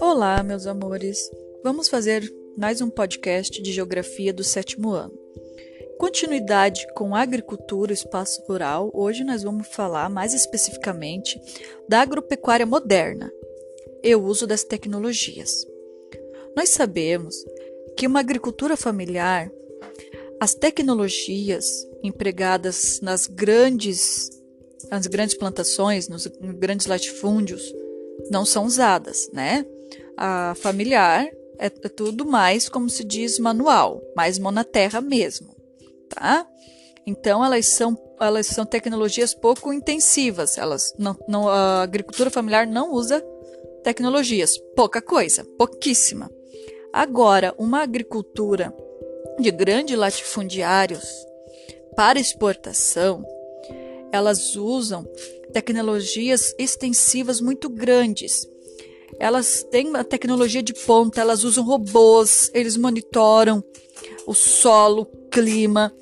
Olá, 0.00 0.42
meus 0.42 0.66
amores. 0.66 1.30
Vamos 1.62 1.88
fazer 1.88 2.22
mais 2.56 2.80
um 2.80 2.90
podcast 2.90 3.62
de 3.62 3.72
geografia 3.72 4.32
do 4.32 4.42
sétimo 4.42 4.90
ano. 4.90 5.16
Continuidade 5.98 6.86
com 6.94 7.14
agricultura 7.14 7.92
e 7.92 7.94
espaço 7.94 8.42
rural, 8.48 8.90
hoje 8.92 9.22
nós 9.24 9.42
vamos 9.42 9.68
falar 9.68 10.10
mais 10.10 10.34
especificamente 10.34 11.40
da 11.88 12.00
agropecuária 12.00 12.66
moderna 12.66 13.32
e 14.02 14.14
o 14.14 14.24
uso 14.24 14.46
das 14.46 14.64
tecnologias. 14.64 15.66
Nós 16.56 16.70
sabemos 16.70 17.36
que 17.96 18.06
uma 18.06 18.20
agricultura 18.20 18.76
familiar, 18.76 19.50
as 20.40 20.54
tecnologias 20.54 21.86
empregadas 22.02 23.00
nas 23.00 23.28
grandes, 23.28 24.41
nas 24.90 25.06
grandes 25.06 25.36
plantações, 25.36 26.08
nos 26.08 26.26
grandes 26.26 26.86
latifúndios, 26.86 27.74
não 28.30 28.44
são 28.44 28.64
usadas, 28.64 29.28
né? 29.32 29.64
A 30.16 30.54
familiar 30.56 31.26
é, 31.58 31.66
é 31.66 31.68
tudo 31.68 32.24
mais, 32.24 32.68
como 32.68 32.88
se 32.88 33.04
diz, 33.04 33.38
manual, 33.38 34.02
mais 34.16 34.38
monaterra 34.38 35.00
mesmo, 35.00 35.54
tá? 36.08 36.46
Então 37.06 37.44
elas 37.44 37.66
são 37.66 37.96
elas 38.20 38.46
são 38.46 38.64
tecnologias 38.64 39.34
pouco 39.34 39.72
intensivas. 39.72 40.56
Elas 40.56 40.94
não, 40.96 41.16
não 41.26 41.48
a 41.48 41.82
agricultura 41.82 42.30
familiar 42.30 42.66
não 42.66 42.92
usa 42.92 43.20
tecnologias, 43.82 44.56
pouca 44.76 45.02
coisa, 45.02 45.44
pouquíssima. 45.58 46.30
Agora, 46.92 47.54
uma 47.58 47.82
agricultura 47.82 48.72
de 49.40 49.50
grandes 49.50 49.96
latifundiários 49.98 51.26
para 51.96 52.20
exportação, 52.20 53.24
elas 54.12 54.54
usam 54.54 55.04
tecnologias 55.52 56.54
extensivas 56.58 57.40
muito 57.40 57.68
grandes. 57.68 58.46
Elas 59.18 59.66
têm 59.70 59.88
uma 59.88 60.04
tecnologia 60.04 60.62
de 60.62 60.72
ponta, 60.72 61.20
elas 61.20 61.44
usam 61.44 61.64
robôs, 61.64 62.50
eles 62.54 62.76
monitoram 62.76 63.64
o 64.26 64.34
solo, 64.34 65.02
o 65.02 65.28
clima, 65.28 65.92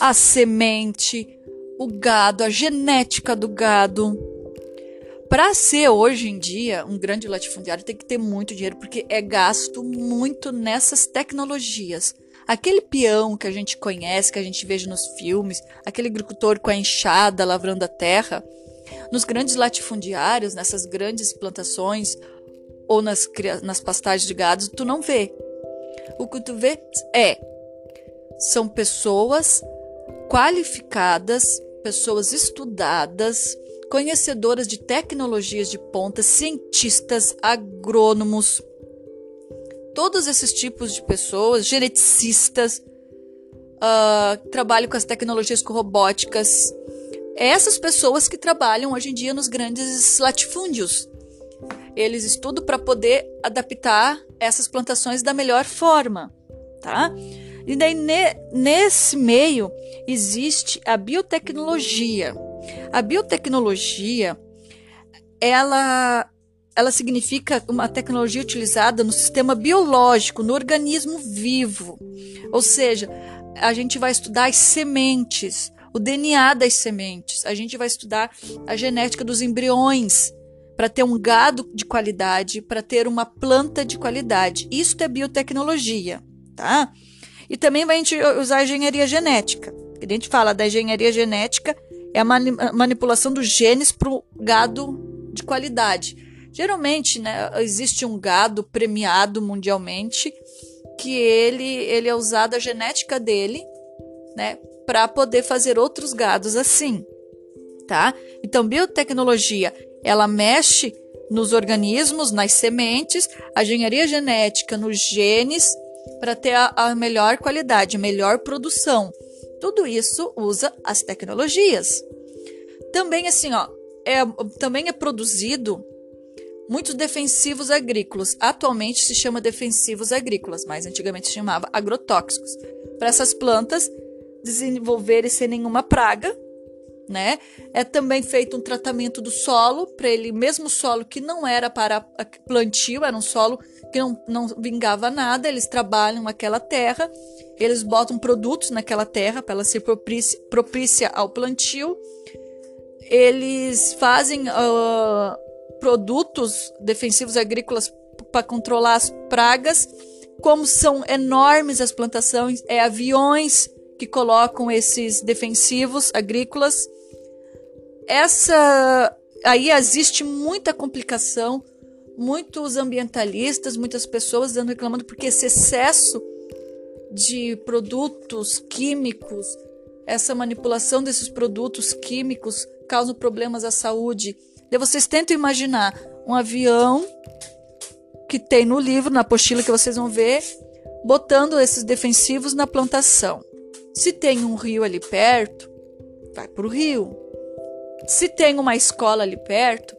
a 0.00 0.12
semente, 0.12 1.28
o 1.78 1.86
gado, 1.86 2.42
a 2.42 2.50
genética 2.50 3.36
do 3.36 3.48
gado. 3.48 4.18
Para 5.28 5.54
ser 5.54 5.88
hoje 5.88 6.28
em 6.28 6.38
dia 6.38 6.84
um 6.84 6.98
grande 6.98 7.26
latifundiário 7.26 7.84
tem 7.84 7.96
que 7.96 8.04
ter 8.04 8.18
muito 8.18 8.54
dinheiro 8.54 8.76
porque 8.76 9.06
é 9.08 9.22
gasto 9.22 9.82
muito 9.82 10.52
nessas 10.52 11.06
tecnologias. 11.06 12.14
Aquele 12.52 12.82
peão 12.82 13.34
que 13.34 13.46
a 13.46 13.50
gente 13.50 13.78
conhece, 13.78 14.30
que 14.30 14.38
a 14.38 14.42
gente 14.42 14.66
veja 14.66 14.86
nos 14.86 15.06
filmes, 15.16 15.62
aquele 15.86 16.08
agricultor 16.08 16.60
com 16.60 16.68
a 16.68 16.74
enxada 16.74 17.46
lavrando 17.46 17.82
a 17.82 17.88
terra, 17.88 18.44
nos 19.10 19.24
grandes 19.24 19.54
latifundiários, 19.54 20.52
nessas 20.52 20.84
grandes 20.84 21.32
plantações 21.32 22.14
ou 22.86 23.00
nas, 23.00 23.26
nas 23.62 23.80
pastagens 23.80 24.28
de 24.28 24.34
gado, 24.34 24.68
tu 24.68 24.84
não 24.84 25.00
vê. 25.00 25.34
O 26.18 26.28
que 26.28 26.42
tu 26.42 26.54
vê 26.54 26.78
é 27.16 27.40
são 28.38 28.68
pessoas 28.68 29.62
qualificadas, 30.28 31.58
pessoas 31.82 32.34
estudadas, 32.34 33.56
conhecedoras 33.90 34.68
de 34.68 34.76
tecnologias 34.76 35.70
de 35.70 35.78
ponta, 35.78 36.22
cientistas, 36.22 37.34
agrônomos, 37.40 38.60
todos 39.94 40.26
esses 40.26 40.52
tipos 40.52 40.94
de 40.94 41.02
pessoas, 41.02 41.66
geneticistas, 41.66 42.82
uh, 43.82 44.48
trabalham 44.50 44.88
com 44.88 44.96
as 44.96 45.04
tecnologias 45.04 45.62
robóticas. 45.62 46.72
Essas 47.36 47.78
pessoas 47.78 48.28
que 48.28 48.38
trabalham 48.38 48.92
hoje 48.92 49.10
em 49.10 49.14
dia 49.14 49.34
nos 49.34 49.48
grandes 49.48 50.18
latifúndios. 50.18 51.08
Eles 51.94 52.24
estudam 52.24 52.64
para 52.64 52.78
poder 52.78 53.26
adaptar 53.42 54.18
essas 54.40 54.66
plantações 54.66 55.22
da 55.22 55.34
melhor 55.34 55.64
forma, 55.64 56.32
tá? 56.80 57.12
E 57.66 57.76
daí 57.76 57.94
ne, 57.94 58.34
nesse 58.52 59.16
meio 59.16 59.70
existe 60.06 60.80
a 60.84 60.96
biotecnologia. 60.96 62.34
A 62.92 63.02
biotecnologia 63.02 64.38
ela 65.40 66.31
ela 66.74 66.90
significa 66.90 67.62
uma 67.68 67.88
tecnologia 67.88 68.42
utilizada 68.42 69.04
no 69.04 69.12
sistema 69.12 69.54
biológico, 69.54 70.42
no 70.42 70.54
organismo 70.54 71.18
vivo. 71.18 71.98
Ou 72.50 72.62
seja, 72.62 73.08
a 73.56 73.72
gente 73.72 73.98
vai 73.98 74.10
estudar 74.10 74.48
as 74.48 74.56
sementes, 74.56 75.70
o 75.92 75.98
DNA 75.98 76.54
das 76.54 76.74
sementes, 76.74 77.44
a 77.44 77.54
gente 77.54 77.76
vai 77.76 77.86
estudar 77.86 78.30
a 78.66 78.76
genética 78.76 79.24
dos 79.24 79.42
embriões 79.42 80.32
para 80.76 80.88
ter 80.88 81.02
um 81.02 81.18
gado 81.18 81.70
de 81.74 81.84
qualidade, 81.84 82.62
para 82.62 82.82
ter 82.82 83.06
uma 83.06 83.26
planta 83.26 83.84
de 83.84 83.98
qualidade. 83.98 84.66
Isso 84.70 84.96
é 85.00 85.08
biotecnologia, 85.08 86.22
tá? 86.56 86.90
E 87.48 87.56
também 87.56 87.84
vai 87.84 88.02
usar 88.40 88.58
a 88.58 88.64
engenharia 88.64 89.06
genética. 89.06 89.74
A 90.02 90.10
gente 90.10 90.28
fala 90.28 90.54
da 90.54 90.66
engenharia 90.66 91.12
genética 91.12 91.76
é 92.14 92.20
a 92.20 92.24
manipulação 92.24 93.32
dos 93.32 93.46
genes 93.46 93.92
para 93.92 94.10
o 94.10 94.24
gado 94.40 95.30
de 95.32 95.42
qualidade. 95.42 96.16
Geralmente, 96.52 97.18
né, 97.18 97.50
existe 97.56 98.04
um 98.04 98.18
gado 98.18 98.62
premiado 98.62 99.40
mundialmente 99.40 100.32
que 101.00 101.16
ele, 101.16 101.64
ele 101.64 102.08
é 102.08 102.14
usado 102.14 102.54
a 102.54 102.58
genética 102.58 103.18
dele, 103.18 103.64
né, 104.36 104.58
para 104.86 105.08
poder 105.08 105.42
fazer 105.42 105.78
outros 105.78 106.12
gados 106.12 106.54
assim, 106.54 107.04
tá? 107.86 108.14
Então, 108.44 108.66
biotecnologia, 108.66 109.72
ela 110.04 110.28
mexe 110.28 110.94
nos 111.30 111.52
organismos, 111.54 112.30
nas 112.30 112.52
sementes, 112.52 113.28
a 113.54 113.62
engenharia 113.62 114.06
genética 114.06 114.76
nos 114.76 114.98
genes 114.98 115.74
para 116.20 116.36
ter 116.36 116.52
a, 116.52 116.72
a 116.76 116.94
melhor 116.94 117.38
qualidade, 117.38 117.96
melhor 117.96 118.40
produção. 118.40 119.10
Tudo 119.60 119.86
isso 119.86 120.32
usa 120.36 120.72
as 120.84 121.02
tecnologias. 121.02 122.04
Também 122.92 123.26
assim, 123.26 123.52
ó, 123.54 123.66
é, 124.04 124.20
também 124.58 124.88
é 124.88 124.92
produzido 124.92 125.82
muitos 126.72 126.94
defensivos 126.94 127.70
agrícolas. 127.70 128.34
Atualmente 128.40 129.02
se 129.02 129.14
chama 129.14 129.42
defensivos 129.42 130.10
agrícolas, 130.10 130.64
mas 130.64 130.86
antigamente 130.86 131.28
se 131.28 131.34
chamava 131.34 131.68
agrotóxicos. 131.70 132.56
Para 132.98 133.08
essas 133.08 133.34
plantas 133.34 133.90
desenvolverem 134.42 135.30
sem 135.30 135.48
nenhuma 135.48 135.82
praga, 135.82 136.34
né? 137.08 137.38
É 137.74 137.84
também 137.84 138.22
feito 138.22 138.56
um 138.56 138.60
tratamento 138.60 139.20
do 139.20 139.30
solo 139.30 139.86
para 139.86 140.08
ele, 140.08 140.32
mesmo 140.32 140.70
solo 140.70 141.04
que 141.04 141.20
não 141.20 141.46
era 141.46 141.68
para 141.68 142.00
plantio, 142.46 143.04
era 143.04 143.14
um 143.14 143.20
solo 143.20 143.58
que 143.92 143.98
não, 143.98 144.24
não 144.26 144.46
vingava 144.58 145.10
nada, 145.10 145.48
eles 145.48 145.66
trabalham 145.66 146.26
aquela 146.26 146.58
terra, 146.58 147.10
eles 147.58 147.82
botam 147.82 148.18
produtos 148.18 148.70
naquela 148.70 149.04
terra 149.04 149.42
para 149.42 149.56
ela 149.56 149.64
ser 149.64 149.80
propícia, 149.80 150.40
propícia 150.48 151.08
ao 151.08 151.28
plantio, 151.28 151.98
eles 153.10 153.92
fazem 153.94 154.48
uh, 154.48 155.51
produtos 155.82 156.72
defensivos 156.78 157.36
agrícolas 157.36 157.92
para 158.30 158.44
controlar 158.44 158.94
as 158.94 159.10
pragas. 159.28 159.88
Como 160.40 160.64
são 160.64 161.04
enormes 161.08 161.80
as 161.80 161.90
plantações, 161.90 162.62
é 162.68 162.78
aviões 162.78 163.68
que 163.98 164.06
colocam 164.06 164.70
esses 164.70 165.22
defensivos 165.22 166.12
agrícolas. 166.14 166.88
Essa 168.06 169.12
aí 169.44 169.70
existe 169.70 170.22
muita 170.22 170.72
complicação, 170.72 171.64
muitos 172.16 172.76
ambientalistas, 172.76 173.76
muitas 173.76 174.06
pessoas 174.06 174.52
dando 174.52 174.68
reclamando 174.68 175.04
porque 175.04 175.26
esse 175.26 175.46
excesso 175.46 176.22
de 177.10 177.56
produtos 177.66 178.60
químicos, 178.70 179.46
essa 180.06 180.32
manipulação 180.32 181.02
desses 181.02 181.28
produtos 181.28 181.92
químicos 181.92 182.68
causam 182.88 183.16
problemas 183.16 183.64
à 183.64 183.72
saúde 183.72 184.36
Vocês 184.78 185.06
tentam 185.06 185.34
imaginar 185.34 185.98
um 186.26 186.34
avião 186.34 187.04
que 188.28 188.38
tem 188.38 188.64
no 188.64 188.78
livro, 188.78 189.12
na 189.12 189.20
apostila 189.20 189.62
que 189.62 189.70
vocês 189.70 189.96
vão 189.96 190.08
ver, 190.08 190.42
botando 191.04 191.60
esses 191.60 191.84
defensivos 191.84 192.54
na 192.54 192.66
plantação. 192.66 193.44
Se 193.94 194.12
tem 194.12 194.44
um 194.44 194.54
rio 194.54 194.84
ali 194.84 195.00
perto, 195.00 195.70
vai 196.34 196.48
para 196.48 196.66
o 196.66 196.70
rio. 196.70 197.14
Se 198.06 198.28
tem 198.28 198.58
uma 198.58 198.74
escola 198.74 199.22
ali 199.22 199.36
perto, 199.36 199.94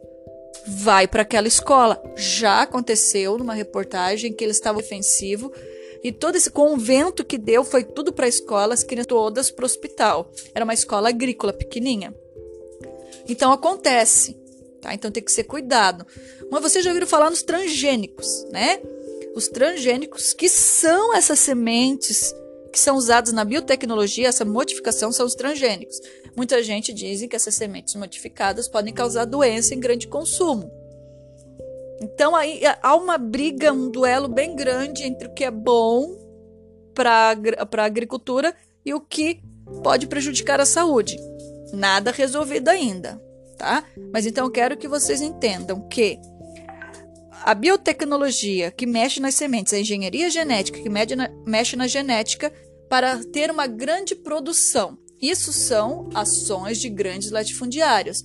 vai 0.66 1.06
para 1.06 1.22
aquela 1.22 1.48
escola. 1.48 2.02
Já 2.16 2.62
aconteceu 2.62 3.38
numa 3.38 3.54
reportagem 3.54 4.32
que 4.32 4.42
ele 4.42 4.52
estava 4.52 4.78
defensivo 4.78 5.52
e 6.02 6.12
todo 6.12 6.36
esse 6.36 6.50
convento 6.50 7.24
que 7.24 7.38
deu 7.38 7.64
foi 7.64 7.82
tudo 7.82 8.12
para 8.12 8.26
a 8.26 8.28
escola, 8.28 8.74
as 8.74 8.82
crianças 8.82 9.06
todas 9.06 9.50
para 9.50 9.62
o 9.62 9.66
hospital. 9.66 10.30
Era 10.54 10.64
uma 10.64 10.74
escola 10.74 11.08
agrícola 11.08 11.52
pequenininha. 11.52 12.14
Então 13.28 13.52
acontece. 13.52 14.36
Tá? 14.84 14.92
Então 14.92 15.10
tem 15.10 15.22
que 15.22 15.32
ser 15.32 15.44
cuidado. 15.44 16.06
Mas 16.50 16.60
vocês 16.60 16.84
já 16.84 16.90
ouviram 16.90 17.06
falar 17.06 17.30
nos 17.30 17.42
transgênicos, 17.42 18.44
né? 18.52 18.78
Os 19.34 19.48
transgênicos, 19.48 20.34
que 20.34 20.46
são 20.46 21.16
essas 21.16 21.38
sementes 21.38 22.34
que 22.70 22.78
são 22.78 22.96
usadas 22.96 23.32
na 23.32 23.46
biotecnologia, 23.46 24.28
essa 24.28 24.44
modificação 24.44 25.10
são 25.10 25.24
os 25.24 25.34
transgênicos. 25.34 25.98
muita 26.36 26.62
gente 26.62 26.92
diz 26.92 27.26
que 27.26 27.34
essas 27.34 27.54
sementes 27.54 27.94
modificadas 27.94 28.68
podem 28.68 28.92
causar 28.92 29.24
doença 29.24 29.74
em 29.74 29.80
grande 29.80 30.06
consumo. 30.06 30.70
Então 32.02 32.36
aí 32.36 32.60
há 32.82 32.94
uma 32.94 33.16
briga, 33.16 33.72
um 33.72 33.88
duelo 33.88 34.28
bem 34.28 34.54
grande 34.54 35.04
entre 35.04 35.28
o 35.28 35.32
que 35.32 35.44
é 35.44 35.50
bom 35.50 36.14
para 36.92 37.38
a 37.78 37.84
agricultura 37.84 38.54
e 38.84 38.92
o 38.92 39.00
que 39.00 39.40
pode 39.82 40.08
prejudicar 40.08 40.60
a 40.60 40.66
saúde. 40.66 41.16
Nada 41.72 42.10
resolvido 42.10 42.68
ainda, 42.68 43.18
tá? 43.54 43.84
Mas 44.12 44.26
então 44.26 44.44
eu 44.44 44.50
quero 44.50 44.76
que 44.76 44.88
vocês 44.88 45.20
entendam 45.20 45.86
que 45.88 46.18
a 47.44 47.54
biotecnologia 47.54 48.70
que 48.70 48.86
mexe 48.86 49.20
nas 49.20 49.34
sementes, 49.34 49.72
a 49.74 49.78
engenharia 49.78 50.30
genética 50.30 50.80
que 50.80 50.88
mexe 51.46 51.76
na 51.76 51.86
genética 51.86 52.52
para 52.88 53.22
ter 53.24 53.50
uma 53.50 53.66
grande 53.66 54.14
produção. 54.14 54.96
Isso 55.20 55.52
são 55.52 56.08
ações 56.14 56.78
de 56.78 56.88
grandes 56.88 57.30
latifundiários. 57.30 58.24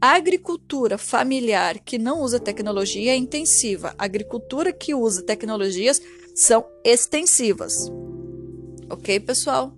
A 0.00 0.14
agricultura 0.14 0.98
familiar 0.98 1.78
que 1.78 1.98
não 1.98 2.20
usa 2.20 2.38
tecnologia 2.38 3.12
é 3.12 3.16
intensiva. 3.16 3.94
A 3.98 4.04
agricultura 4.04 4.72
que 4.72 4.94
usa 4.94 5.22
tecnologias 5.22 6.00
são 6.34 6.64
extensivas. 6.84 7.90
Ok, 8.90 9.20
pessoal? 9.20 9.77